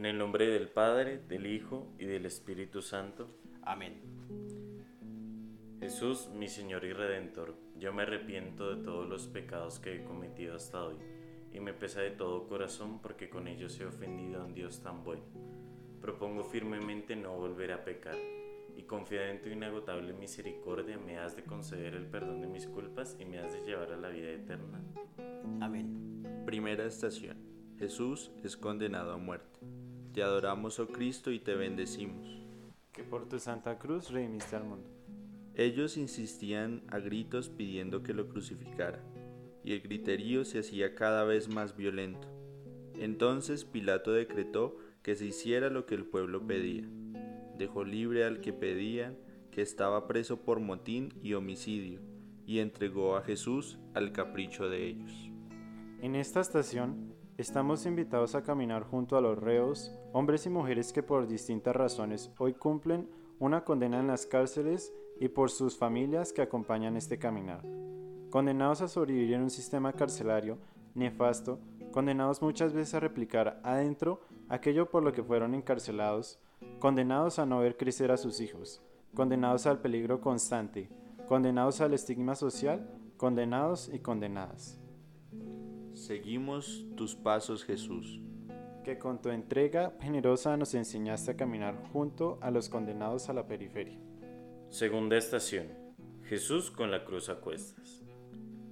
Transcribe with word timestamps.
En 0.00 0.06
el 0.06 0.16
nombre 0.16 0.46
del 0.46 0.70
Padre, 0.70 1.20
del 1.28 1.44
Hijo 1.44 1.92
y 1.98 2.06
del 2.06 2.24
Espíritu 2.24 2.80
Santo. 2.80 3.28
Amén. 3.60 4.00
Jesús, 5.78 6.30
mi 6.34 6.48
Señor 6.48 6.86
y 6.86 6.94
Redentor, 6.94 7.54
yo 7.76 7.92
me 7.92 8.04
arrepiento 8.04 8.74
de 8.74 8.82
todos 8.82 9.06
los 9.06 9.26
pecados 9.26 9.78
que 9.78 9.96
he 9.96 10.04
cometido 10.04 10.56
hasta 10.56 10.82
hoy, 10.82 10.96
y 11.52 11.60
me 11.60 11.74
pesa 11.74 12.00
de 12.00 12.12
todo 12.12 12.48
corazón 12.48 13.02
porque 13.02 13.28
con 13.28 13.46
ellos 13.46 13.78
he 13.78 13.84
ofendido 13.84 14.40
a 14.40 14.46
un 14.46 14.54
Dios 14.54 14.82
tan 14.82 15.04
bueno. 15.04 15.24
Propongo 16.00 16.44
firmemente 16.44 17.14
no 17.14 17.36
volver 17.36 17.70
a 17.70 17.84
pecar, 17.84 18.16
y 18.78 18.84
confiado 18.84 19.26
en 19.26 19.42
tu 19.42 19.50
inagotable 19.50 20.14
misericordia 20.14 20.96
me 20.96 21.18
has 21.18 21.36
de 21.36 21.44
conceder 21.44 21.94
el 21.94 22.06
perdón 22.06 22.40
de 22.40 22.46
mis 22.46 22.66
culpas 22.66 23.18
y 23.20 23.26
me 23.26 23.38
has 23.38 23.52
de 23.52 23.66
llevar 23.66 23.92
a 23.92 23.98
la 23.98 24.08
vida 24.08 24.30
eterna. 24.30 24.80
Amén. 25.60 26.22
Primera 26.46 26.86
estación. 26.86 27.36
Jesús 27.78 28.30
es 28.42 28.56
condenado 28.56 29.12
a 29.12 29.18
muerte. 29.18 29.60
Te 30.12 30.24
adoramos, 30.24 30.80
oh 30.80 30.88
Cristo, 30.88 31.30
y 31.30 31.38
te 31.38 31.54
bendecimos. 31.54 32.26
Que 32.92 33.04
por 33.04 33.28
tu 33.28 33.38
santa 33.38 33.78
cruz 33.78 34.10
redimiste 34.10 34.56
al 34.56 34.64
mundo. 34.64 34.88
Ellos 35.54 35.96
insistían 35.96 36.82
a 36.88 36.98
gritos 36.98 37.48
pidiendo 37.48 38.02
que 38.02 38.14
lo 38.14 38.28
crucificara, 38.28 39.04
y 39.62 39.72
el 39.72 39.82
griterío 39.82 40.44
se 40.44 40.60
hacía 40.60 40.94
cada 40.94 41.24
vez 41.24 41.48
más 41.48 41.76
violento. 41.76 42.26
Entonces 42.94 43.64
Pilato 43.64 44.12
decretó 44.12 44.78
que 45.02 45.14
se 45.14 45.26
hiciera 45.26 45.70
lo 45.70 45.86
que 45.86 45.94
el 45.94 46.04
pueblo 46.04 46.46
pedía. 46.46 46.88
Dejó 47.56 47.84
libre 47.84 48.24
al 48.24 48.40
que 48.40 48.52
pedían, 48.52 49.16
que 49.52 49.62
estaba 49.62 50.08
preso 50.08 50.42
por 50.42 50.60
motín 50.60 51.14
y 51.22 51.34
homicidio, 51.34 52.00
y 52.46 52.58
entregó 52.58 53.16
a 53.16 53.22
Jesús 53.22 53.78
al 53.94 54.12
capricho 54.12 54.68
de 54.68 54.88
ellos. 54.88 55.30
En 56.02 56.16
esta 56.16 56.40
estación 56.40 57.14
estamos 57.40 57.86
invitados 57.86 58.34
a 58.34 58.42
caminar 58.42 58.84
junto 58.84 59.16
a 59.16 59.22
los 59.22 59.38
reos, 59.38 59.90
hombres 60.12 60.44
y 60.44 60.50
mujeres 60.50 60.92
que 60.92 61.02
por 61.02 61.26
distintas 61.26 61.74
razones 61.74 62.30
hoy 62.38 62.52
cumplen 62.52 63.08
una 63.38 63.64
condena 63.64 63.98
en 63.98 64.08
las 64.08 64.26
cárceles 64.26 64.92
y 65.18 65.28
por 65.28 65.50
sus 65.50 65.78
familias 65.78 66.34
que 66.34 66.42
acompañan 66.42 66.98
este 66.98 67.18
caminar. 67.18 67.62
Condenados 68.28 68.82
a 68.82 68.88
sobrevivir 68.88 69.34
en 69.34 69.42
un 69.42 69.50
sistema 69.50 69.94
carcelario 69.94 70.58
nefasto, 70.94 71.58
condenados 71.92 72.42
muchas 72.42 72.74
veces 72.74 72.94
a 72.94 73.00
replicar 73.00 73.58
adentro 73.64 74.20
aquello 74.50 74.90
por 74.90 75.02
lo 75.02 75.12
que 75.12 75.22
fueron 75.22 75.54
encarcelados, 75.54 76.38
condenados 76.78 77.38
a 77.38 77.46
no 77.46 77.60
ver 77.60 77.78
crecer 77.78 78.10
a 78.10 78.18
sus 78.18 78.40
hijos, 78.40 78.82
condenados 79.14 79.66
al 79.66 79.80
peligro 79.80 80.20
constante, 80.20 80.90
condenados 81.26 81.80
al 81.80 81.94
estigma 81.94 82.34
social, 82.34 82.86
condenados 83.16 83.90
y 83.92 84.00
condenadas. 84.00 84.79
Seguimos 86.00 86.86
tus 86.96 87.14
pasos, 87.14 87.62
Jesús. 87.62 88.22
Que 88.84 88.96
con 88.96 89.20
tu 89.20 89.28
entrega 89.28 89.92
generosa 90.00 90.56
nos 90.56 90.72
enseñaste 90.72 91.32
a 91.32 91.36
caminar 91.36 91.76
junto 91.92 92.38
a 92.40 92.50
los 92.50 92.70
condenados 92.70 93.28
a 93.28 93.34
la 93.34 93.46
periferia. 93.46 93.98
Segunda 94.70 95.18
estación. 95.18 95.68
Jesús 96.24 96.70
con 96.70 96.90
la 96.90 97.04
cruz 97.04 97.28
a 97.28 97.40
cuestas. 97.40 98.02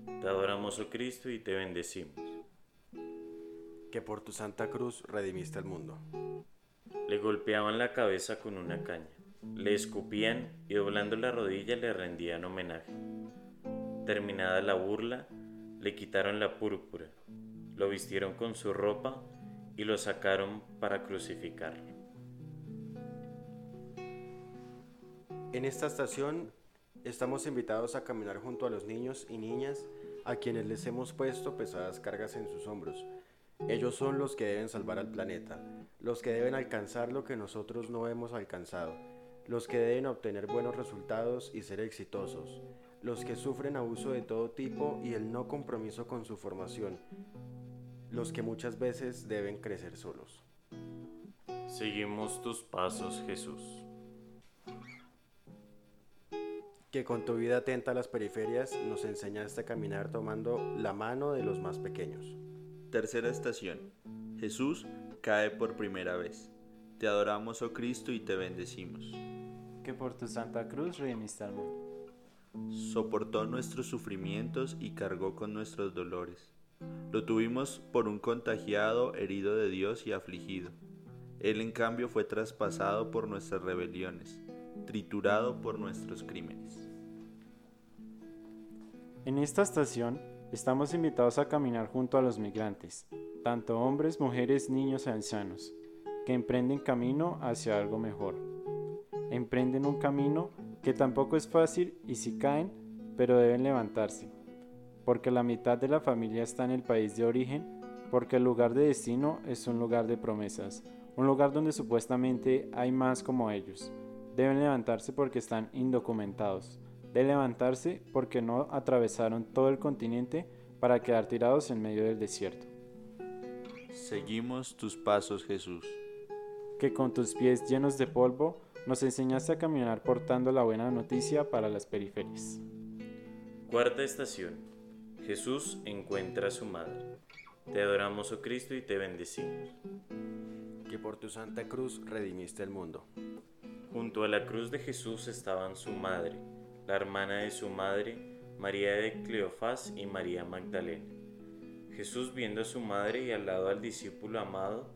Te 0.06 0.26
adoramos, 0.26 0.78
oh 0.80 0.88
Cristo, 0.88 1.28
y 1.28 1.38
te 1.38 1.52
bendecimos. 1.52 2.14
Que 3.92 4.00
por 4.00 4.22
tu 4.22 4.32
santa 4.32 4.70
cruz 4.70 5.02
redimiste 5.02 5.58
al 5.58 5.66
mundo. 5.66 5.98
Le 7.10 7.18
golpeaban 7.18 7.76
la 7.76 7.92
cabeza 7.92 8.40
con 8.40 8.56
una 8.56 8.82
caña, 8.84 9.10
le 9.54 9.74
escupían 9.74 10.50
y 10.66 10.74
doblando 10.74 11.14
la 11.14 11.30
rodilla 11.30 11.76
le 11.76 11.92
rendían 11.92 12.46
homenaje. 12.46 12.90
Terminada 14.06 14.62
la 14.62 14.72
burla, 14.72 15.28
le 15.80 15.94
quitaron 15.94 16.40
la 16.40 16.58
púrpura, 16.58 17.06
lo 17.76 17.88
vistieron 17.88 18.34
con 18.34 18.54
su 18.54 18.72
ropa 18.72 19.22
y 19.76 19.84
lo 19.84 19.96
sacaron 19.96 20.62
para 20.80 21.04
crucificarlo. 21.04 21.98
En 25.52 25.64
esta 25.64 25.86
estación 25.86 26.52
estamos 27.04 27.46
invitados 27.46 27.94
a 27.94 28.04
caminar 28.04 28.38
junto 28.38 28.66
a 28.66 28.70
los 28.70 28.84
niños 28.84 29.26
y 29.30 29.38
niñas 29.38 29.88
a 30.24 30.36
quienes 30.36 30.66
les 30.66 30.84
hemos 30.86 31.12
puesto 31.12 31.56
pesadas 31.56 32.00
cargas 32.00 32.36
en 32.36 32.48
sus 32.48 32.66
hombros. 32.66 33.06
Ellos 33.68 33.94
son 33.94 34.18
los 34.18 34.36
que 34.36 34.44
deben 34.44 34.68
salvar 34.68 34.98
al 34.98 35.10
planeta, 35.10 35.58
los 36.00 36.22
que 36.22 36.32
deben 36.32 36.54
alcanzar 36.54 37.12
lo 37.12 37.24
que 37.24 37.36
nosotros 37.36 37.88
no 37.88 38.08
hemos 38.08 38.32
alcanzado, 38.32 38.94
los 39.46 39.66
que 39.66 39.78
deben 39.78 40.06
obtener 40.06 40.46
buenos 40.46 40.76
resultados 40.76 41.50
y 41.54 41.62
ser 41.62 41.80
exitosos, 41.80 42.62
los 43.02 43.24
que 43.24 43.36
sufren 43.36 43.76
abuso 43.76 44.10
de 44.10 44.22
todo 44.22 44.50
tipo 44.50 45.00
y 45.04 45.14
el 45.14 45.30
no 45.30 45.48
compromiso 45.48 46.06
con 46.06 46.24
su 46.24 46.36
formación, 46.36 46.98
los 48.10 48.32
que 48.32 48.42
muchas 48.42 48.78
veces 48.78 49.28
deben 49.28 49.60
crecer 49.60 49.96
solos. 49.96 50.42
Seguimos 51.66 52.42
tus 52.42 52.62
pasos, 52.62 53.22
Jesús. 53.26 53.62
Que 56.90 57.04
con 57.04 57.24
tu 57.26 57.36
vida 57.36 57.58
atenta 57.58 57.90
a 57.90 57.94
las 57.94 58.08
periferias 58.08 58.74
nos 58.88 59.04
enseñaste 59.04 59.60
a 59.60 59.64
caminar 59.64 60.10
tomando 60.10 60.58
la 60.76 60.94
mano 60.94 61.32
de 61.32 61.42
los 61.42 61.60
más 61.60 61.78
pequeños. 61.78 62.34
Tercera 62.90 63.28
estación. 63.28 63.92
Jesús 64.38 64.86
cae 65.20 65.50
por 65.50 65.76
primera 65.76 66.16
vez. 66.16 66.50
Te 66.98 67.06
adoramos, 67.06 67.60
oh 67.60 67.72
Cristo, 67.74 68.10
y 68.10 68.20
te 68.20 68.34
bendecimos. 68.34 69.12
Que 69.84 69.92
por 69.92 70.16
tu 70.16 70.26
santa 70.26 70.68
cruz 70.68 70.98
redimiste 70.98 71.44
al 71.44 71.52
mundo. 71.52 71.87
Soportó 72.70 73.46
nuestros 73.46 73.86
sufrimientos 73.86 74.76
y 74.80 74.92
cargó 74.92 75.34
con 75.34 75.52
nuestros 75.52 75.94
dolores. 75.94 76.52
Lo 77.10 77.24
tuvimos 77.24 77.80
por 77.92 78.08
un 78.08 78.18
contagiado, 78.18 79.14
herido 79.14 79.56
de 79.56 79.68
Dios 79.68 80.06
y 80.06 80.12
afligido. 80.12 80.70
Él 81.40 81.60
en 81.60 81.72
cambio 81.72 82.08
fue 82.08 82.24
traspasado 82.24 83.10
por 83.10 83.28
nuestras 83.28 83.62
rebeliones, 83.62 84.40
triturado 84.86 85.60
por 85.60 85.78
nuestros 85.78 86.22
crímenes. 86.22 86.88
En 89.24 89.38
esta 89.38 89.62
estación 89.62 90.20
estamos 90.52 90.94
invitados 90.94 91.38
a 91.38 91.48
caminar 91.48 91.88
junto 91.88 92.18
a 92.18 92.22
los 92.22 92.38
migrantes, 92.38 93.06
tanto 93.44 93.78
hombres, 93.78 94.20
mujeres, 94.20 94.70
niños 94.70 95.06
y 95.06 95.10
ancianos, 95.10 95.74
que 96.26 96.34
emprenden 96.34 96.78
camino 96.78 97.38
hacia 97.40 97.78
algo 97.78 97.98
mejor. 97.98 98.36
Emprenden 99.30 99.86
un 99.86 99.98
camino 99.98 100.50
que 100.82 100.94
tampoco 100.94 101.36
es 101.36 101.48
fácil 101.48 101.98
y 102.06 102.14
si 102.14 102.38
caen, 102.38 102.72
pero 103.16 103.38
deben 103.38 103.62
levantarse, 103.62 104.30
porque 105.04 105.30
la 105.30 105.42
mitad 105.42 105.78
de 105.78 105.88
la 105.88 106.00
familia 106.00 106.42
está 106.42 106.64
en 106.64 106.70
el 106.70 106.82
país 106.82 107.16
de 107.16 107.24
origen, 107.24 107.80
porque 108.10 108.36
el 108.36 108.44
lugar 108.44 108.74
de 108.74 108.86
destino 108.86 109.40
es 109.46 109.66
un 109.66 109.78
lugar 109.78 110.06
de 110.06 110.16
promesas, 110.16 110.82
un 111.16 111.26
lugar 111.26 111.52
donde 111.52 111.72
supuestamente 111.72 112.70
hay 112.72 112.92
más 112.92 113.22
como 113.22 113.50
ellos. 113.50 113.92
Deben 114.36 114.60
levantarse 114.60 115.12
porque 115.12 115.40
están 115.40 115.68
indocumentados, 115.72 116.78
de 117.12 117.24
levantarse 117.24 118.02
porque 118.12 118.40
no 118.40 118.68
atravesaron 118.70 119.44
todo 119.44 119.68
el 119.68 119.78
continente 119.78 120.46
para 120.78 121.02
quedar 121.02 121.26
tirados 121.26 121.70
en 121.70 121.82
medio 121.82 122.04
del 122.04 122.18
desierto. 122.18 122.66
Seguimos 123.92 124.76
tus 124.76 124.96
pasos, 124.96 125.44
Jesús. 125.44 125.84
Que 126.78 126.92
con 126.92 127.12
tus 127.12 127.34
pies 127.34 127.68
llenos 127.68 127.98
de 127.98 128.06
polvo 128.06 128.60
nos 128.88 129.02
enseñaste 129.02 129.52
a 129.52 129.58
caminar 129.58 130.02
portando 130.02 130.50
la 130.50 130.62
buena 130.62 130.90
noticia 130.90 131.50
para 131.50 131.68
las 131.68 131.84
periferias. 131.84 132.58
Cuarta 133.70 134.02
estación. 134.02 134.54
Jesús 135.26 135.76
encuentra 135.84 136.48
a 136.48 136.50
su 136.50 136.64
madre. 136.64 137.18
Te 137.70 137.82
adoramos, 137.82 138.32
oh 138.32 138.40
Cristo, 138.40 138.74
y 138.74 138.80
te 138.80 138.96
bendecimos. 138.96 139.68
Que 140.88 140.98
por 140.98 141.18
tu 141.18 141.28
santa 141.28 141.68
cruz 141.68 142.00
redimiste 142.06 142.62
el 142.62 142.70
mundo. 142.70 143.04
Junto 143.92 144.24
a 144.24 144.28
la 144.28 144.46
cruz 144.46 144.70
de 144.70 144.78
Jesús 144.78 145.28
estaban 145.28 145.76
su 145.76 145.92
madre, 145.92 146.38
la 146.86 146.96
hermana 146.96 147.40
de 147.40 147.50
su 147.50 147.68
madre, 147.68 148.38
María 148.58 148.92
de 148.92 149.22
Cleofás 149.22 149.92
y 149.96 150.06
María 150.06 150.46
Magdalena. 150.46 151.04
Jesús, 151.92 152.32
viendo 152.32 152.62
a 152.62 152.64
su 152.64 152.80
madre 152.80 153.22
y 153.22 153.32
al 153.32 153.44
lado 153.44 153.68
al 153.68 153.82
discípulo 153.82 154.40
amado, 154.40 154.90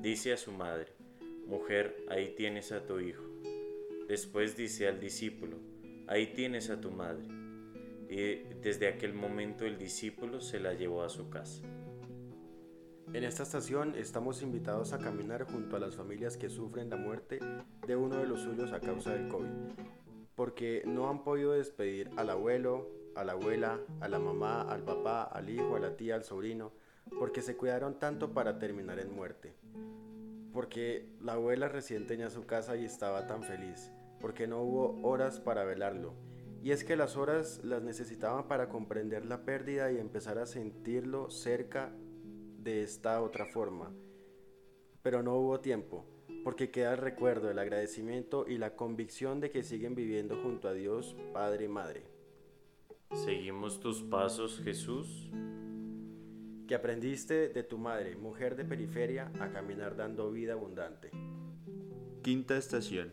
dice 0.00 0.32
a 0.32 0.38
su 0.38 0.50
madre, 0.50 0.92
Mujer, 1.46 2.06
ahí 2.08 2.34
tienes 2.34 2.72
a 2.72 2.86
tu 2.86 3.00
hijo. 3.00 3.33
Después 4.14 4.56
dice 4.56 4.86
al 4.86 5.00
discípulo, 5.00 5.56
Ahí 6.06 6.34
tienes 6.34 6.70
a 6.70 6.80
tu 6.80 6.92
madre. 6.92 7.24
Y 8.08 8.44
desde 8.62 8.86
aquel 8.86 9.12
momento 9.12 9.64
el 9.64 9.76
discípulo 9.76 10.40
se 10.40 10.60
la 10.60 10.72
llevó 10.72 11.02
a 11.02 11.08
su 11.08 11.30
casa. 11.30 11.64
En 13.12 13.24
esta 13.24 13.42
estación 13.42 13.96
estamos 13.96 14.40
invitados 14.40 14.92
a 14.92 15.00
caminar 15.00 15.42
junto 15.50 15.74
a 15.74 15.80
las 15.80 15.96
familias 15.96 16.36
que 16.36 16.48
sufren 16.48 16.90
la 16.90 16.96
muerte 16.96 17.40
de 17.88 17.96
uno 17.96 18.18
de 18.18 18.28
los 18.28 18.42
suyos 18.42 18.72
a 18.72 18.78
causa 18.78 19.12
del 19.14 19.26
COVID, 19.26 19.48
porque 20.36 20.84
no 20.86 21.10
han 21.10 21.24
podido 21.24 21.50
despedir 21.50 22.08
al 22.16 22.30
abuelo, 22.30 22.88
a 23.16 23.24
la 23.24 23.32
abuela, 23.32 23.80
a 24.00 24.06
la 24.06 24.20
mamá, 24.20 24.62
al 24.62 24.84
papá, 24.84 25.24
al 25.24 25.50
hijo, 25.50 25.74
a 25.74 25.80
la 25.80 25.96
tía, 25.96 26.14
al 26.14 26.22
sobrino, 26.22 26.72
porque 27.18 27.42
se 27.42 27.56
cuidaron 27.56 27.98
tanto 27.98 28.32
para 28.32 28.60
terminar 28.60 29.00
en 29.00 29.12
muerte, 29.12 29.56
porque 30.52 31.08
la 31.20 31.32
abuela 31.32 31.66
recién 31.66 32.06
tenía 32.06 32.30
su 32.30 32.46
casa 32.46 32.76
y 32.76 32.84
estaba 32.84 33.26
tan 33.26 33.42
feliz, 33.42 33.90
porque 34.24 34.46
no 34.46 34.62
hubo 34.62 35.06
horas 35.06 35.38
para 35.38 35.64
velarlo, 35.64 36.14
y 36.62 36.70
es 36.70 36.82
que 36.82 36.96
las 36.96 37.18
horas 37.18 37.60
las 37.62 37.82
necesitaban 37.82 38.48
para 38.48 38.70
comprender 38.70 39.26
la 39.26 39.44
pérdida 39.44 39.92
y 39.92 39.98
empezar 39.98 40.38
a 40.38 40.46
sentirlo 40.46 41.28
cerca 41.28 41.92
de 42.56 42.82
esta 42.82 43.20
otra 43.20 43.44
forma. 43.44 43.92
pero 45.02 45.22
no 45.22 45.34
hubo 45.36 45.60
tiempo, 45.60 46.06
porque 46.42 46.70
queda 46.70 46.92
el 46.92 46.98
recuerdo, 47.00 47.50
el 47.50 47.58
agradecimiento 47.58 48.46
y 48.48 48.56
la 48.56 48.76
convicción 48.76 49.40
de 49.42 49.50
que 49.50 49.62
siguen 49.62 49.94
viviendo 49.94 50.40
junto 50.42 50.68
a 50.68 50.72
Dios, 50.72 51.14
Padre 51.34 51.66
y 51.66 51.68
Madre. 51.68 52.04
Seguimos 53.12 53.78
tus 53.78 54.02
pasos, 54.02 54.58
Jesús. 54.64 55.30
Que 56.66 56.74
aprendiste 56.74 57.50
de 57.50 57.62
tu 57.62 57.76
madre, 57.76 58.16
mujer 58.16 58.56
de 58.56 58.64
periferia, 58.64 59.30
a 59.38 59.50
caminar 59.50 59.96
dando 59.96 60.30
vida 60.30 60.54
abundante. 60.54 61.10
Quinta 62.22 62.56
estación. 62.56 63.12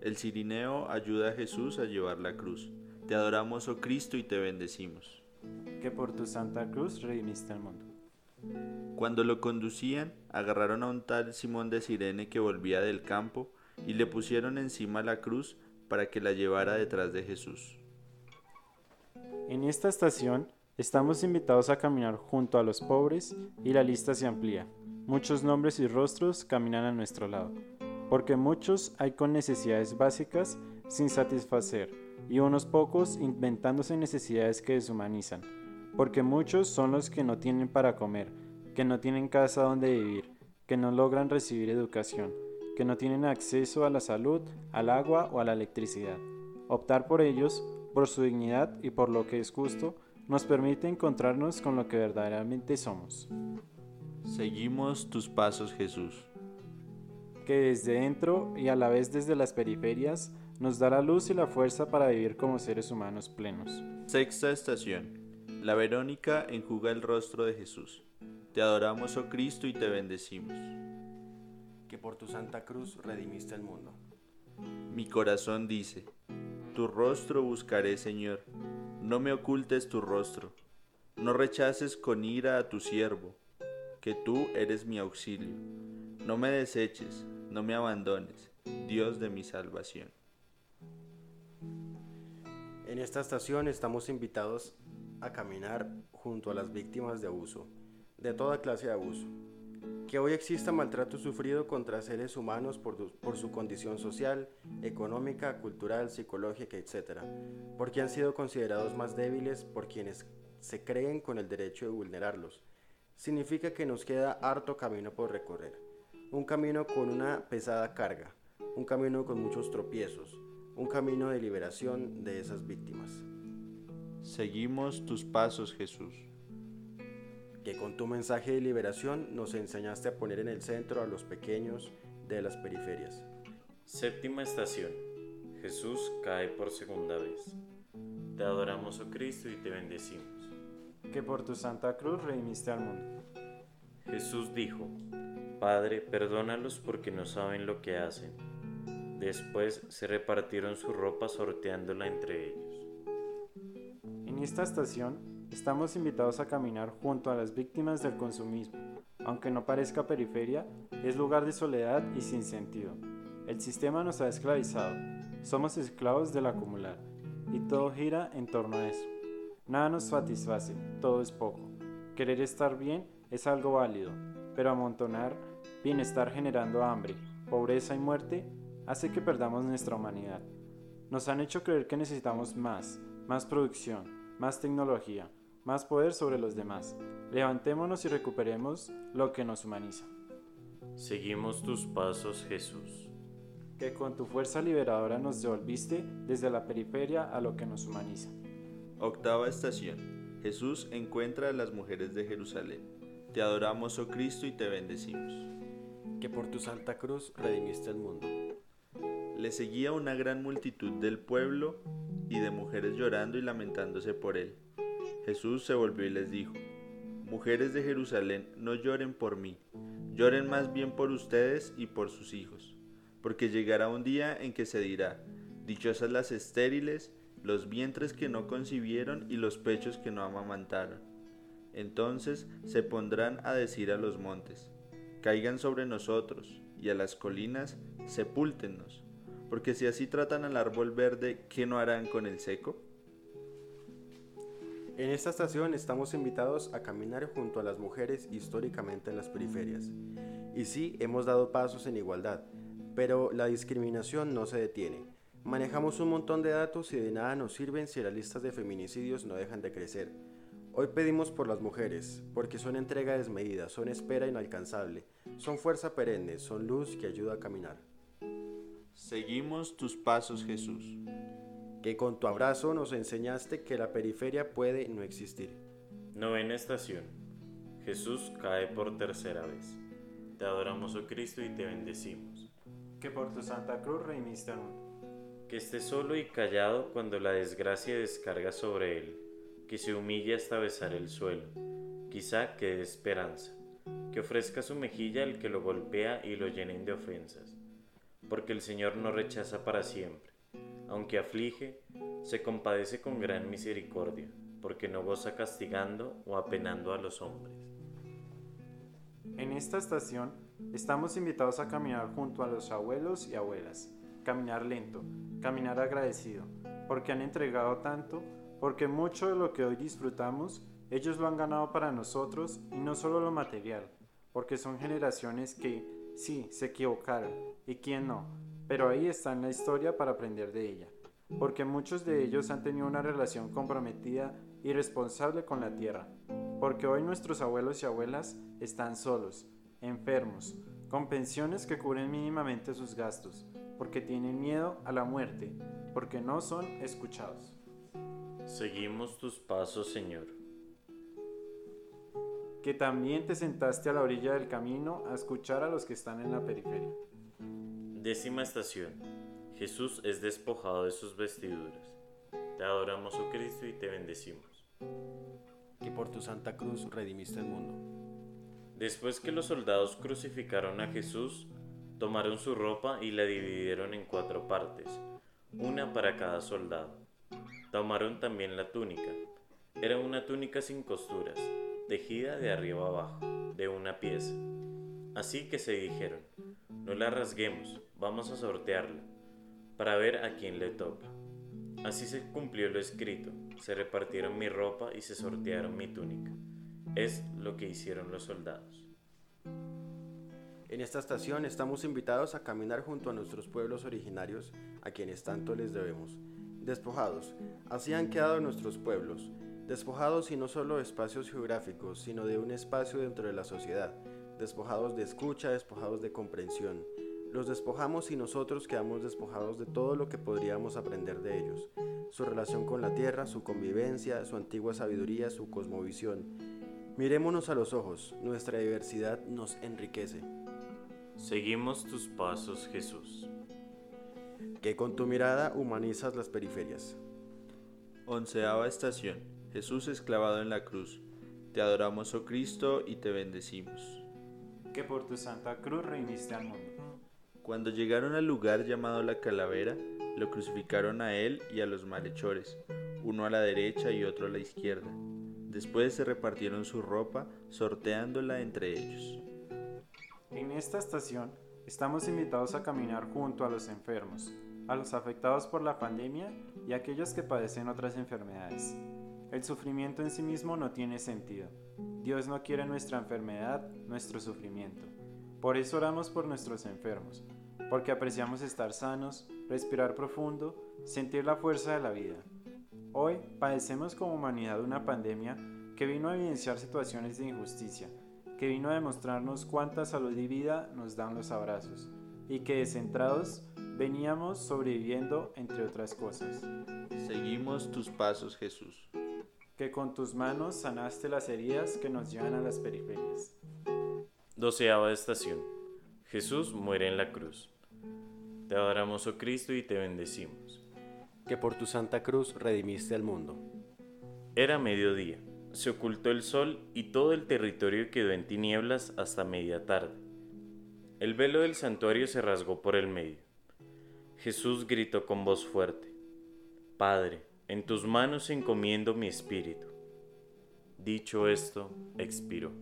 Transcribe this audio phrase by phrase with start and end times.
[0.00, 2.70] El cirineo ayuda a Jesús a llevar la cruz.
[3.06, 5.22] Te adoramos, oh Cristo, y te bendecimos.
[5.82, 7.84] Que por tu santa cruz redimiste al mundo.
[8.96, 13.50] Cuando lo conducían, agarraron a un tal Simón de Sirene que volvía del campo
[13.86, 15.56] y le pusieron encima la cruz
[15.88, 17.76] para que la llevara detrás de Jesús.
[19.48, 24.26] En esta estación estamos invitados a caminar junto a los pobres y la lista se
[24.26, 24.66] amplía.
[25.06, 27.52] Muchos nombres y rostros caminan a nuestro lado,
[28.08, 30.58] porque muchos hay con necesidades básicas
[30.88, 31.90] sin satisfacer
[32.28, 35.42] y unos pocos inventándose necesidades que deshumanizan,
[35.96, 38.32] porque muchos son los que no tienen para comer,
[38.74, 40.30] que no tienen casa donde vivir,
[40.66, 42.32] que no logran recibir educación,
[42.76, 46.18] que no tienen acceso a la salud, al agua o a la electricidad.
[46.68, 47.64] Optar por ellos,
[47.94, 49.94] por su dignidad y por lo que es justo,
[50.28, 53.28] nos permite encontrarnos con lo que verdaderamente somos.
[54.24, 56.27] Seguimos tus pasos, Jesús.
[57.48, 60.30] Que desde dentro y a la vez desde las periferias
[60.60, 63.82] nos da la luz y la fuerza para vivir como seres humanos plenos.
[64.04, 65.18] Sexta estación.
[65.62, 68.04] La Verónica enjuga el rostro de Jesús.
[68.52, 70.52] Te adoramos, oh Cristo, y te bendecimos.
[71.88, 73.94] Que por tu santa cruz redimiste el mundo.
[74.94, 76.04] Mi corazón dice,
[76.74, 78.44] tu rostro buscaré, Señor.
[79.00, 80.52] No me ocultes tu rostro.
[81.16, 83.36] No rechaces con ira a tu siervo,
[84.02, 85.56] que tú eres mi auxilio.
[86.26, 88.50] No me deseches, no me abandones,
[88.86, 90.10] Dios de mi salvación.
[92.86, 94.74] En esta estación estamos invitados
[95.20, 97.66] a caminar junto a las víctimas de abuso,
[98.18, 99.26] de toda clase de abuso.
[100.06, 104.48] Que hoy exista maltrato sufrido contra seres humanos por, su condición social,
[104.82, 107.20] económica, cultural, psicológica, etc.
[107.76, 110.26] Porque han sido considerados más débiles por quienes
[110.60, 112.62] se creen con el derecho de vulnerarlos.
[113.16, 115.88] Significa que nos queda harto camino por recorrer.
[116.30, 118.34] Un camino con una pesada carga,
[118.76, 120.38] un camino con muchos tropiezos,
[120.76, 123.24] un camino de liberación de esas víctimas.
[124.20, 126.14] Seguimos tus pasos, Jesús.
[127.64, 131.24] Que con tu mensaje de liberación nos enseñaste a poner en el centro a los
[131.24, 131.94] pequeños
[132.28, 133.24] de las periferias.
[133.86, 134.92] Séptima estación.
[135.62, 137.56] Jesús cae por segunda vez.
[138.36, 140.50] Te adoramos, oh Cristo, y te bendecimos.
[141.10, 143.24] Que por tu santa cruz redimiste al mundo.
[144.04, 144.88] Jesús dijo,
[145.58, 148.32] Padre, perdónalos porque no saben lo que hacen.
[149.18, 152.86] Después se repartieron su ropa sorteándola entre ellos.
[154.26, 155.18] En esta estación
[155.50, 158.78] estamos invitados a caminar junto a las víctimas del consumismo.
[159.24, 160.64] Aunque no parezca periferia,
[161.02, 162.94] es lugar de soledad y sin sentido.
[163.48, 164.94] El sistema nos ha esclavizado.
[165.42, 166.98] Somos esclavos del acumular.
[167.52, 169.06] Y todo gira en torno a eso.
[169.66, 171.60] Nada nos satisface, todo es poco.
[172.14, 174.12] Querer estar bien es algo válido,
[174.54, 175.47] pero amontonar
[175.82, 177.14] bienestar generando hambre,
[177.48, 178.44] pobreza y muerte
[178.86, 180.40] hace que perdamos nuestra humanidad.
[181.10, 185.30] Nos han hecho creer que necesitamos más, más producción, más tecnología,
[185.64, 186.96] más poder sobre los demás.
[187.30, 190.06] Levantémonos y recuperemos lo que nos humaniza.
[190.94, 193.08] Seguimos tus pasos, Jesús.
[193.78, 198.30] Que con tu fuerza liberadora nos devolviste desde la periferia a lo que nos humaniza.
[198.98, 200.40] Octava estación.
[200.42, 202.80] Jesús encuentra a las mujeres de Jerusalén.
[203.32, 205.57] Te adoramos, oh Cristo, y te bendecimos.
[206.20, 208.26] Que por tu santa cruz redimiste el mundo.
[209.36, 211.80] Le seguía una gran multitud del pueblo
[212.28, 214.56] y de mujeres llorando y lamentándose por él.
[215.24, 216.54] Jesús se volvió y les dijo,
[217.24, 219.58] Mujeres de Jerusalén, no lloren por mí,
[220.14, 222.74] lloren más bien por ustedes y por sus hijos,
[223.20, 225.22] porque llegará un día en que se dirá,
[225.66, 231.00] Dichosas las estériles, los vientres que no concibieron y los pechos que no amamantaron.
[231.74, 234.70] Entonces se pondrán a decir a los montes,
[235.28, 239.04] Caigan sobre nosotros, y a las colinas, sepúltennos,
[239.50, 242.80] porque si así tratan al árbol verde, ¿qué no harán con el seco?
[244.96, 249.90] En esta estación estamos invitados a caminar junto a las mujeres históricamente en las periferias.
[250.56, 252.44] Y sí, hemos dado pasos en igualdad,
[252.94, 255.04] pero la discriminación no se detiene.
[255.44, 259.26] Manejamos un montón de datos y de nada nos sirven si las listas de feminicidios
[259.26, 260.10] no dejan de crecer.
[260.80, 265.02] Hoy pedimos por las mujeres, porque son entrega desmedida, son espera inalcanzable,
[265.36, 267.78] son fuerza perenne, son luz que ayuda a caminar.
[268.94, 270.96] Seguimos tus pasos, Jesús.
[271.82, 275.50] Que con tu abrazo nos enseñaste que la periferia puede no existir.
[276.14, 277.02] Novena estación.
[277.84, 279.76] Jesús cae por tercera vez.
[280.38, 282.52] Te adoramos, oh Cristo, y te bendecimos.
[283.00, 285.46] Que por tu Santa Cruz mundo.
[285.48, 289.27] Que esté solo y callado cuando la desgracia descarga sobre él,
[289.68, 291.46] que se humille hasta besar el suelo,
[292.10, 293.52] quizá que dé esperanza,
[294.10, 297.54] que ofrezca su mejilla al que lo golpea y lo llenen de ofensas,
[298.28, 300.32] porque el Señor no rechaza para siempre,
[300.88, 301.82] aunque aflige,
[302.22, 304.30] se compadece con gran misericordia,
[304.62, 307.54] porque no goza castigando o apenando a los hombres.
[309.36, 310.32] En esta estación
[310.72, 313.94] estamos invitados a caminar junto a los abuelos y abuelas,
[314.24, 315.04] caminar lento,
[315.42, 316.46] caminar agradecido,
[316.88, 318.22] porque han entregado tanto,
[318.60, 322.94] porque mucho de lo que hoy disfrutamos, ellos lo han ganado para nosotros y no
[322.94, 323.90] solo lo material,
[324.32, 325.86] porque son generaciones que,
[326.16, 327.32] sí, se equivocaron,
[327.66, 328.26] y quién no,
[328.66, 330.88] pero ahí está en la historia para aprender de ella,
[331.38, 336.08] porque muchos de ellos han tenido una relación comprometida y responsable con la tierra,
[336.60, 339.46] porque hoy nuestros abuelos y abuelas están solos,
[339.80, 340.56] enfermos,
[340.88, 343.46] con pensiones que cubren mínimamente sus gastos,
[343.76, 345.52] porque tienen miedo a la muerte,
[345.92, 347.57] porque no son escuchados.
[348.48, 350.26] Seguimos tus pasos, Señor.
[352.62, 356.22] Que también te sentaste a la orilla del camino a escuchar a los que están
[356.22, 356.90] en la periferia.
[357.38, 358.94] Décima estación.
[359.54, 361.92] Jesús es despojado de sus vestiduras.
[362.56, 364.66] Te adoramos, oh Cristo, y te bendecimos.
[365.82, 367.74] Que por tu Santa Cruz redimiste el mundo.
[368.78, 371.48] Después que los soldados crucificaron a Jesús,
[371.98, 374.88] tomaron su ropa y la dividieron en cuatro partes,
[375.52, 377.07] una para cada soldado.
[377.78, 379.12] Tomaron también la túnica.
[379.80, 381.38] Era una túnica sin costuras,
[381.86, 383.20] tejida de arriba abajo,
[383.54, 384.34] de una pieza.
[385.14, 386.18] Así que se dijeron,
[386.68, 389.00] no la rasguemos, vamos a sortearla,
[389.76, 391.06] para ver a quién le toca.
[391.84, 393.30] Así se cumplió lo escrito,
[393.60, 396.32] se repartieron mi ropa y se sortearon mi túnica.
[396.96, 398.84] Es lo que hicieron los soldados.
[400.68, 405.54] En esta estación estamos invitados a caminar junto a nuestros pueblos originarios, a quienes tanto
[405.54, 406.18] les debemos.
[406.68, 407.34] Despojados,
[407.70, 409.30] así han quedado nuestros pueblos,
[409.66, 413.94] despojados y no solo de espacios geográficos, sino de un espacio dentro de la sociedad,
[414.38, 416.84] despojados de escucha, despojados de comprensión.
[417.32, 421.70] Los despojamos y nosotros quedamos despojados de todo lo que podríamos aprender de ellos,
[422.10, 426.36] su relación con la tierra, su convivencia, su antigua sabiduría, su cosmovisión.
[426.98, 430.20] Mirémonos a los ojos, nuestra diversidad nos enriquece.
[431.16, 433.26] Seguimos tus pasos, Jesús.
[434.60, 436.96] Que con tu mirada humanizas las periferias.
[438.06, 439.18] Onceava estación.
[439.52, 441.00] Jesús es clavado en la cruz.
[441.52, 444.04] Te adoramos, oh Cristo, y te bendecimos.
[444.72, 447.00] Que por tu Santa Cruz redimiste al mundo.
[447.42, 449.76] Cuando llegaron al lugar llamado la calavera,
[450.18, 452.58] lo crucificaron a él y a los malhechores,
[453.02, 454.90] uno a la derecha y otro a la izquierda.
[455.48, 459.22] Después se repartieron su ropa, sorteándola entre ellos.
[460.30, 461.32] En esta estación
[461.68, 464.34] estamos invitados a caminar junto a los enfermos,
[464.68, 466.32] a los afectados por la pandemia
[466.66, 468.74] y a aquellos que padecen otras enfermedades.
[469.30, 471.50] El sufrimiento en sí mismo no tiene sentido.
[472.02, 474.86] Dios no quiere nuestra enfermedad, nuestro sufrimiento.
[475.42, 477.22] Por eso oramos por nuestros enfermos,
[477.68, 482.16] porque apreciamos estar sanos, respirar profundo, sentir la fuerza de la vida.
[482.94, 485.36] Hoy padecemos como humanidad una pandemia
[485.76, 487.90] que vino a evidenciar situaciones de injusticia,
[488.38, 491.90] que vino a demostrarnos cuánta salud y vida nos dan los abrazos,
[492.28, 493.42] y que descentrados
[493.76, 496.42] veníamos sobreviviendo entre otras cosas.
[497.06, 498.88] Seguimos tus pasos, Jesús.
[499.56, 503.36] Que con tus manos sanaste las heridas que nos llevan a las periferias.
[504.36, 505.40] Doceava estación.
[506.04, 507.50] Jesús muere en la cruz.
[508.48, 510.64] Te adoramos, oh Cristo, y te bendecimos.
[511.26, 513.36] Que por tu Santa Cruz redimiste al mundo.
[514.36, 515.18] Era mediodía.
[515.52, 519.94] Se ocultó el sol y todo el territorio quedó en tinieblas hasta media tarde.
[521.00, 523.18] El velo del santuario se rasgó por el medio.
[524.18, 525.92] Jesús gritó con voz fuerte,
[526.76, 529.66] Padre, en tus manos encomiendo mi espíritu.
[530.76, 532.52] Dicho esto, expiró.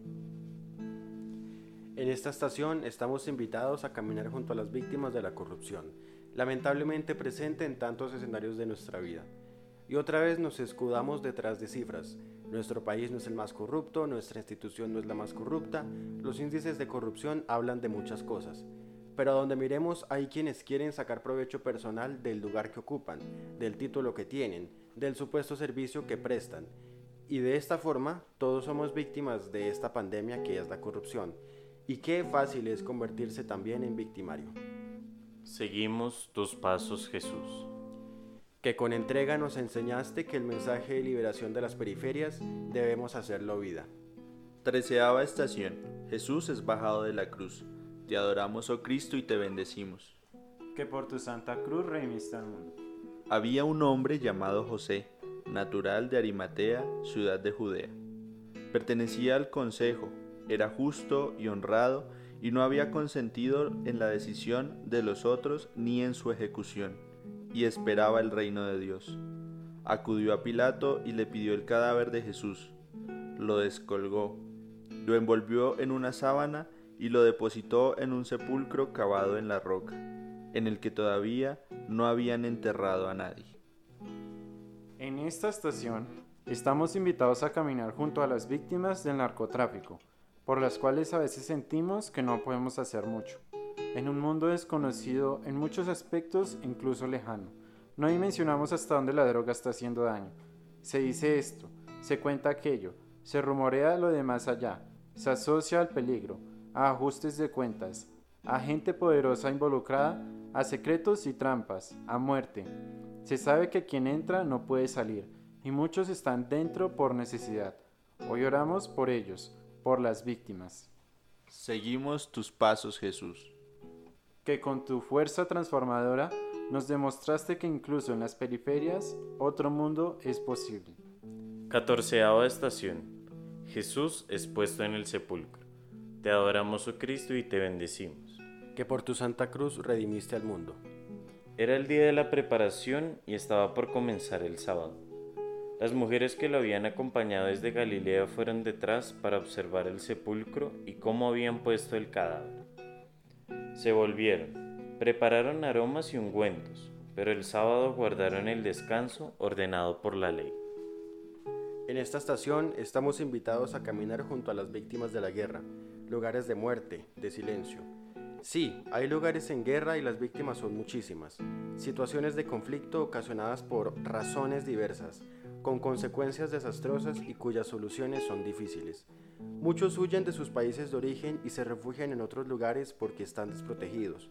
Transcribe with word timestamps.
En 1.97 2.11
esta 2.11 2.28
estación 2.28 2.85
estamos 2.85 3.26
invitados 3.26 3.85
a 3.85 3.93
caminar 3.95 4.28
junto 4.28 4.52
a 4.52 4.57
las 4.57 4.71
víctimas 4.71 5.14
de 5.14 5.23
la 5.23 5.35
corrupción, 5.35 5.93
lamentablemente 6.35 7.14
presente 7.14 7.64
en 7.64 7.78
tantos 7.78 8.12
escenarios 8.12 8.59
de 8.59 8.66
nuestra 8.66 9.00
vida. 9.00 9.25
Y 9.88 9.95
otra 9.95 10.21
vez 10.21 10.38
nos 10.38 10.61
escudamos 10.61 11.23
detrás 11.23 11.59
de 11.59 11.69
cifras. 11.69 12.19
Nuestro 12.50 12.84
país 12.84 13.10
no 13.10 13.18
es 13.18 13.26
el 13.26 13.34
más 13.34 13.52
corrupto, 13.52 14.06
nuestra 14.06 14.40
institución 14.40 14.92
no 14.92 15.00
es 15.00 15.06
la 15.06 15.14
más 15.14 15.34
corrupta, 15.34 15.84
los 16.20 16.38
índices 16.38 16.78
de 16.78 16.86
corrupción 16.86 17.44
hablan 17.48 17.80
de 17.80 17.88
muchas 17.88 18.22
cosas. 18.22 18.64
Pero 19.16 19.32
a 19.32 19.34
donde 19.34 19.56
miremos 19.56 20.06
hay 20.10 20.28
quienes 20.28 20.62
quieren 20.62 20.92
sacar 20.92 21.22
provecho 21.22 21.62
personal 21.62 22.22
del 22.22 22.40
lugar 22.40 22.70
que 22.70 22.80
ocupan, 22.80 23.18
del 23.58 23.76
título 23.76 24.14
que 24.14 24.24
tienen, 24.24 24.70
del 24.94 25.16
supuesto 25.16 25.56
servicio 25.56 26.06
que 26.06 26.16
prestan. 26.16 26.66
Y 27.28 27.38
de 27.38 27.56
esta 27.56 27.78
forma, 27.78 28.22
todos 28.38 28.66
somos 28.66 28.94
víctimas 28.94 29.50
de 29.50 29.68
esta 29.68 29.92
pandemia 29.92 30.42
que 30.44 30.58
es 30.58 30.68
la 30.68 30.80
corrupción. 30.80 31.34
Y 31.88 31.96
qué 31.96 32.24
fácil 32.24 32.68
es 32.68 32.82
convertirse 32.82 33.42
también 33.42 33.82
en 33.82 33.96
victimario. 33.96 34.52
Seguimos 35.42 36.30
tus 36.32 36.54
pasos, 36.54 37.08
Jesús. 37.08 37.75
Que 38.66 38.75
con 38.75 38.92
entrega 38.92 39.38
nos 39.38 39.56
enseñaste 39.58 40.26
que 40.26 40.37
el 40.37 40.42
mensaje 40.42 40.94
de 40.94 41.02
liberación 41.04 41.52
de 41.52 41.61
las 41.61 41.76
periferias 41.76 42.40
debemos 42.73 43.14
hacerlo 43.14 43.61
vida. 43.61 43.87
Treceava 44.64 45.23
estación. 45.23 45.76
Jesús 46.11 46.49
es 46.49 46.66
bajado 46.66 47.04
de 47.04 47.12
la 47.12 47.30
cruz. 47.30 47.64
Te 48.08 48.16
adoramos, 48.16 48.68
oh 48.68 48.82
Cristo, 48.82 49.16
y 49.16 49.23
te 49.23 49.37
bendecimos. 49.37 50.16
Que 50.75 50.85
por 50.85 51.06
tu 51.06 51.20
santa 51.20 51.62
cruz 51.62 51.87
redimiste 51.87 52.35
al 52.35 52.46
mundo. 52.46 52.75
Había 53.30 53.62
un 53.62 53.82
hombre 53.82 54.18
llamado 54.18 54.64
José, 54.64 55.06
natural 55.46 56.11
de 56.11 56.18
Arimatea, 56.18 56.85
ciudad 57.04 57.38
de 57.38 57.52
Judea. 57.52 57.90
Pertenecía 58.73 59.37
al 59.37 59.49
consejo, 59.49 60.08
era 60.49 60.70
justo 60.70 61.37
y 61.38 61.46
honrado, 61.46 62.11
y 62.42 62.50
no 62.50 62.64
había 62.64 62.90
consentido 62.90 63.68
en 63.85 64.00
la 64.00 64.08
decisión 64.08 64.90
de 64.90 65.04
los 65.04 65.25
otros 65.25 65.68
ni 65.76 66.02
en 66.02 66.14
su 66.14 66.32
ejecución, 66.32 67.05
y 67.56 67.64
esperaba 67.64 68.20
el 68.20 68.30
reino 68.30 68.66
de 68.66 68.78
Dios. 68.78 69.18
Acudió 69.86 70.34
a 70.34 70.42
Pilato 70.42 71.00
y 71.06 71.12
le 71.12 71.25
pidió 71.25 71.54
el 71.54 71.64
cadáver 71.64 72.10
de 72.10 72.20
Jesús. 72.20 72.70
Lo 73.38 73.56
descolgó, 73.56 74.38
lo 74.90 75.14
envolvió 75.14 75.80
en 75.80 75.90
una 75.90 76.12
sábana 76.12 76.68
y 76.98 77.08
lo 77.08 77.22
depositó 77.22 77.98
en 77.98 78.12
un 78.12 78.26
sepulcro 78.26 78.92
cavado 78.92 79.38
en 79.38 79.48
la 79.48 79.58
roca, 79.58 79.94
en 79.94 80.66
el 80.66 80.80
que 80.80 80.90
todavía 80.90 81.58
no 81.88 82.06
habían 82.06 82.44
enterrado 82.44 83.08
a 83.08 83.14
nadie. 83.14 83.56
En 84.98 85.18
esta 85.18 85.48
estación 85.48 86.08
estamos 86.44 86.94
invitados 86.94 87.42
a 87.42 87.52
caminar 87.52 87.94
junto 87.94 88.22
a 88.22 88.26
las 88.26 88.48
víctimas 88.48 89.02
del 89.02 89.16
narcotráfico, 89.16 89.98
por 90.44 90.60
las 90.60 90.78
cuales 90.78 91.14
a 91.14 91.18
veces 91.18 91.46
sentimos 91.46 92.10
que 92.10 92.22
no 92.22 92.44
podemos 92.44 92.78
hacer 92.78 93.06
mucho. 93.06 93.40
En 93.95 94.09
un 94.09 94.21
mundo 94.21 94.49
desconocido 94.49 95.40
en 95.45 95.57
muchos 95.57 95.88
aspectos, 95.88 96.59
incluso 96.62 97.07
lejano, 97.07 97.50
no 97.97 98.09
dimensionamos 98.09 98.73
hasta 98.73 98.95
dónde 98.95 99.12
la 99.12 99.25
droga 99.25 99.52
está 99.52 99.71
haciendo 99.71 100.02
daño. 100.02 100.31
Se 100.83 100.99
dice 100.99 101.38
esto, 101.38 101.69
se 102.00 102.21
cuenta 102.21 102.50
aquello, 102.50 102.95
se 103.23 103.40
rumorea 103.40 103.97
lo 103.97 104.11
de 104.11 104.23
más 104.23 104.49
allá, 104.49 104.83
se 105.14 105.31
asocia 105.31 105.81
al 105.81 105.88
peligro, 105.88 106.38
a 106.75 106.90
ajustes 106.90 107.38
de 107.38 107.50
cuentas, 107.50 108.09
a 108.45 108.61
gente 108.61 108.93
poderosa 108.93 109.50
involucrada, 109.50 110.23
a 110.52 110.62
secretos 110.62 111.26
y 111.26 111.33
trampas, 111.33 111.97
a 112.07 112.19
muerte. 112.19 112.64
Se 113.25 113.38
sabe 113.38 113.71
que 113.71 113.87
quien 113.87 114.07
entra 114.07 114.45
no 114.45 114.66
puede 114.66 114.88
salir, 114.88 115.26
y 115.64 115.71
muchos 115.71 116.09
están 116.11 116.49
dentro 116.49 116.95
por 116.95 117.14
necesidad. 117.14 117.76
Hoy 118.28 118.45
oramos 118.45 118.88
por 118.88 119.11
ellos, 119.11 119.57
por 119.83 120.00
las 120.00 120.25
víctimas. 120.25 120.90
Seguimos 121.49 122.31
tus 122.31 122.52
pasos, 122.52 122.99
Jesús. 122.99 123.55
Que 124.46 124.60
con 124.60 124.84
tu 124.84 125.00
fuerza 125.00 125.46
transformadora 125.46 126.30
nos 126.70 126.86
demostraste 126.86 127.58
que 127.58 127.66
incluso 127.66 128.12
en 128.12 128.20
las 128.20 128.36
periferias 128.36 129.16
otro 129.38 129.70
mundo 129.70 130.20
es 130.22 130.38
posible. 130.38 130.94
Catorceava 131.68 132.46
estación. 132.46 133.26
Jesús 133.66 134.24
es 134.28 134.46
puesto 134.46 134.84
en 134.84 134.94
el 134.94 135.06
sepulcro. 135.06 135.66
Te 136.22 136.30
adoramos, 136.30 136.86
oh 136.86 136.96
Cristo, 136.96 137.34
y 137.34 137.42
te 137.42 137.58
bendecimos. 137.58 138.38
Que 138.76 138.84
por 138.84 139.02
tu 139.02 139.16
santa 139.16 139.50
cruz 139.50 139.78
redimiste 139.78 140.36
al 140.36 140.44
mundo. 140.44 140.76
Era 141.56 141.74
el 141.74 141.88
día 141.88 142.06
de 142.06 142.12
la 142.12 142.30
preparación 142.30 143.20
y 143.26 143.34
estaba 143.34 143.74
por 143.74 143.90
comenzar 143.90 144.44
el 144.44 144.58
sábado. 144.58 144.96
Las 145.80 145.92
mujeres 145.92 146.36
que 146.36 146.48
lo 146.48 146.58
habían 146.58 146.86
acompañado 146.86 147.48
desde 147.48 147.72
Galilea 147.72 148.28
fueron 148.28 148.62
detrás 148.62 149.12
para 149.12 149.38
observar 149.38 149.88
el 149.88 149.98
sepulcro 149.98 150.70
y 150.86 150.94
cómo 150.94 151.28
habían 151.28 151.64
puesto 151.64 151.96
el 151.96 152.10
cadáver. 152.10 152.65
Se 153.76 153.92
volvieron, 153.92 154.97
prepararon 154.99 155.62
aromas 155.62 156.14
y 156.14 156.16
ungüentos, 156.16 156.90
pero 157.14 157.30
el 157.30 157.45
sábado 157.45 157.92
guardaron 157.92 158.49
el 158.49 158.62
descanso 158.62 159.35
ordenado 159.37 160.00
por 160.00 160.16
la 160.16 160.33
ley. 160.33 160.50
En 161.87 161.99
esta 161.99 162.16
estación 162.16 162.73
estamos 162.78 163.21
invitados 163.21 163.75
a 163.75 163.83
caminar 163.83 164.23
junto 164.23 164.50
a 164.50 164.54
las 164.54 164.73
víctimas 164.73 165.12
de 165.12 165.21
la 165.21 165.30
guerra, 165.30 165.61
lugares 166.09 166.49
de 166.49 166.54
muerte, 166.54 167.04
de 167.16 167.30
silencio. 167.30 167.80
Sí, 168.40 168.83
hay 168.90 169.09
lugares 169.09 169.50
en 169.50 169.62
guerra 169.62 169.99
y 169.99 170.02
las 170.02 170.18
víctimas 170.18 170.56
son 170.56 170.75
muchísimas. 170.75 171.37
Situaciones 171.76 172.35
de 172.35 172.47
conflicto 172.47 173.03
ocasionadas 173.03 173.62
por 173.62 173.92
razones 174.03 174.64
diversas, 174.64 175.20
con 175.61 175.81
consecuencias 175.81 176.50
desastrosas 176.50 177.20
y 177.20 177.35
cuyas 177.35 177.66
soluciones 177.66 178.24
son 178.27 178.42
difíciles. 178.42 179.07
Muchos 179.38 179.99
huyen 179.99 180.25
de 180.25 180.33
sus 180.33 180.51
países 180.51 180.90
de 180.90 180.96
origen 180.96 181.40
y 181.44 181.51
se 181.51 181.64
refugian 181.64 182.12
en 182.12 182.20
otros 182.20 182.46
lugares 182.46 182.92
porque 182.92 183.22
están 183.22 183.51
desprotegidos. 183.51 184.31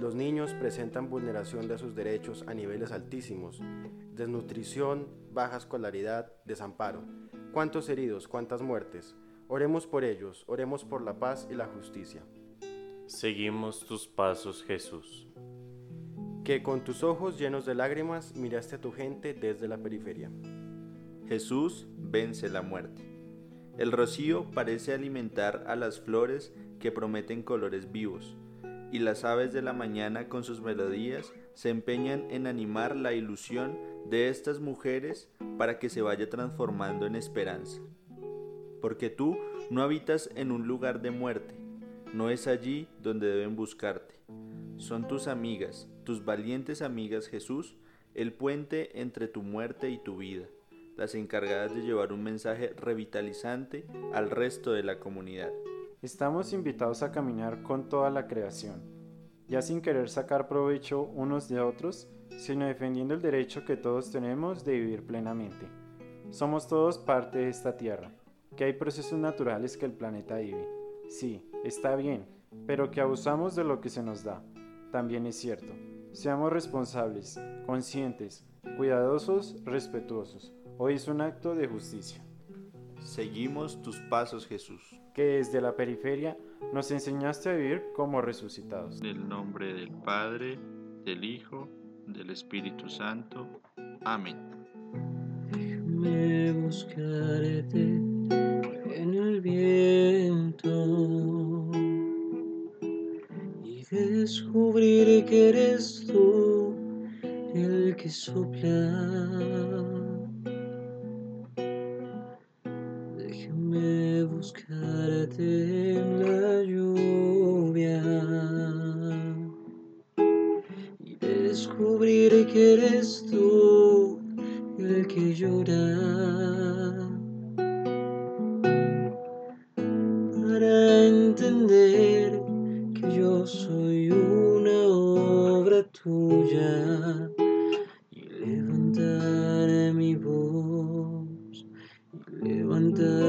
Los 0.00 0.14
niños 0.14 0.54
presentan 0.54 1.10
vulneración 1.10 1.66
de 1.66 1.76
sus 1.76 1.94
derechos 1.96 2.44
a 2.46 2.54
niveles 2.54 2.92
altísimos, 2.92 3.60
desnutrición, 4.14 5.08
baja 5.32 5.56
escolaridad, 5.56 6.32
desamparo. 6.44 7.02
¿Cuántos 7.52 7.88
heridos, 7.88 8.28
cuántas 8.28 8.62
muertes? 8.62 9.16
Oremos 9.48 9.86
por 9.86 10.04
ellos, 10.04 10.44
oremos 10.46 10.84
por 10.84 11.02
la 11.02 11.18
paz 11.18 11.48
y 11.50 11.54
la 11.54 11.66
justicia. 11.66 12.22
Seguimos 13.06 13.86
tus 13.86 14.06
pasos, 14.06 14.62
Jesús. 14.62 15.26
Que 16.44 16.62
con 16.62 16.84
tus 16.84 17.02
ojos 17.02 17.38
llenos 17.38 17.66
de 17.66 17.74
lágrimas 17.74 18.36
miraste 18.36 18.76
a 18.76 18.80
tu 18.80 18.92
gente 18.92 19.34
desde 19.34 19.66
la 19.66 19.78
periferia. 19.78 20.30
Jesús 21.26 21.88
vence 21.96 22.48
la 22.48 22.62
muerte. 22.62 23.17
El 23.78 23.92
rocío 23.92 24.44
parece 24.50 24.92
alimentar 24.92 25.62
a 25.68 25.76
las 25.76 26.00
flores 26.00 26.52
que 26.80 26.90
prometen 26.90 27.44
colores 27.44 27.92
vivos, 27.92 28.36
y 28.90 28.98
las 28.98 29.24
aves 29.24 29.52
de 29.52 29.62
la 29.62 29.72
mañana 29.72 30.28
con 30.28 30.42
sus 30.42 30.60
melodías 30.60 31.32
se 31.54 31.68
empeñan 31.68 32.28
en 32.32 32.48
animar 32.48 32.96
la 32.96 33.12
ilusión 33.12 33.78
de 34.10 34.30
estas 34.30 34.58
mujeres 34.58 35.30
para 35.58 35.78
que 35.78 35.90
se 35.90 36.02
vaya 36.02 36.28
transformando 36.28 37.06
en 37.06 37.14
esperanza. 37.14 37.80
Porque 38.80 39.10
tú 39.10 39.38
no 39.70 39.82
habitas 39.82 40.28
en 40.34 40.50
un 40.50 40.66
lugar 40.66 41.00
de 41.00 41.12
muerte, 41.12 41.54
no 42.12 42.30
es 42.30 42.48
allí 42.48 42.88
donde 43.00 43.28
deben 43.28 43.54
buscarte. 43.54 44.16
Son 44.78 45.06
tus 45.06 45.28
amigas, 45.28 45.88
tus 46.02 46.24
valientes 46.24 46.82
amigas 46.82 47.28
Jesús, 47.28 47.76
el 48.14 48.32
puente 48.32 49.00
entre 49.00 49.28
tu 49.28 49.44
muerte 49.44 49.88
y 49.88 49.98
tu 49.98 50.16
vida 50.16 50.48
las 50.98 51.14
encargadas 51.14 51.72
de 51.74 51.82
llevar 51.82 52.12
un 52.12 52.24
mensaje 52.24 52.74
revitalizante 52.76 53.86
al 54.12 54.30
resto 54.30 54.72
de 54.72 54.82
la 54.82 54.98
comunidad. 54.98 55.52
Estamos 56.02 56.52
invitados 56.52 57.04
a 57.04 57.12
caminar 57.12 57.62
con 57.62 57.88
toda 57.88 58.10
la 58.10 58.26
creación, 58.26 58.82
ya 59.46 59.62
sin 59.62 59.80
querer 59.80 60.10
sacar 60.10 60.48
provecho 60.48 61.02
unos 61.02 61.48
de 61.48 61.60
otros, 61.60 62.08
sino 62.36 62.66
defendiendo 62.66 63.14
el 63.14 63.22
derecho 63.22 63.64
que 63.64 63.76
todos 63.76 64.10
tenemos 64.10 64.64
de 64.64 64.72
vivir 64.72 65.06
plenamente. 65.06 65.68
Somos 66.30 66.66
todos 66.66 66.98
parte 66.98 67.38
de 67.38 67.48
esta 67.48 67.76
tierra, 67.76 68.10
que 68.56 68.64
hay 68.64 68.72
procesos 68.72 69.20
naturales 69.20 69.76
que 69.76 69.86
el 69.86 69.92
planeta 69.92 70.38
vive. 70.38 70.68
Sí, 71.08 71.48
está 71.62 71.94
bien, 71.94 72.26
pero 72.66 72.90
que 72.90 73.00
abusamos 73.00 73.54
de 73.54 73.62
lo 73.62 73.80
que 73.80 73.88
se 73.88 74.02
nos 74.02 74.24
da. 74.24 74.42
También 74.90 75.26
es 75.26 75.36
cierto. 75.36 75.72
Seamos 76.12 76.52
responsables, 76.52 77.40
conscientes, 77.66 78.44
cuidadosos, 78.76 79.56
respetuosos. 79.64 80.52
Hoy 80.80 80.94
es 80.94 81.08
un 81.08 81.20
acto 81.20 81.56
de 81.56 81.66
justicia. 81.66 82.24
Seguimos 83.02 83.82
tus 83.82 83.96
pasos, 84.02 84.46
Jesús. 84.46 84.80
Que 85.12 85.24
desde 85.24 85.60
la 85.60 85.74
periferia 85.74 86.38
nos 86.72 86.92
enseñaste 86.92 87.48
a 87.48 87.54
vivir 87.54 87.82
como 87.96 88.22
resucitados. 88.22 89.00
En 89.00 89.06
el 89.06 89.28
nombre 89.28 89.74
del 89.74 89.90
Padre, 89.90 90.56
del 91.04 91.24
Hijo, 91.24 91.68
del 92.06 92.30
Espíritu 92.30 92.88
Santo. 92.88 93.60
Amén. 94.04 94.36
Déjame 95.50 96.52
buscarte 96.52 97.80
en 97.80 99.14
el 99.14 99.40
viento 99.40 100.70
y 103.64 103.82
descubrir 103.90 105.24
que 105.24 105.48
eres 105.48 106.06
tú 106.06 106.72
el 107.52 107.96
que 107.96 108.08
sopla 108.08 109.97
y 142.96 143.27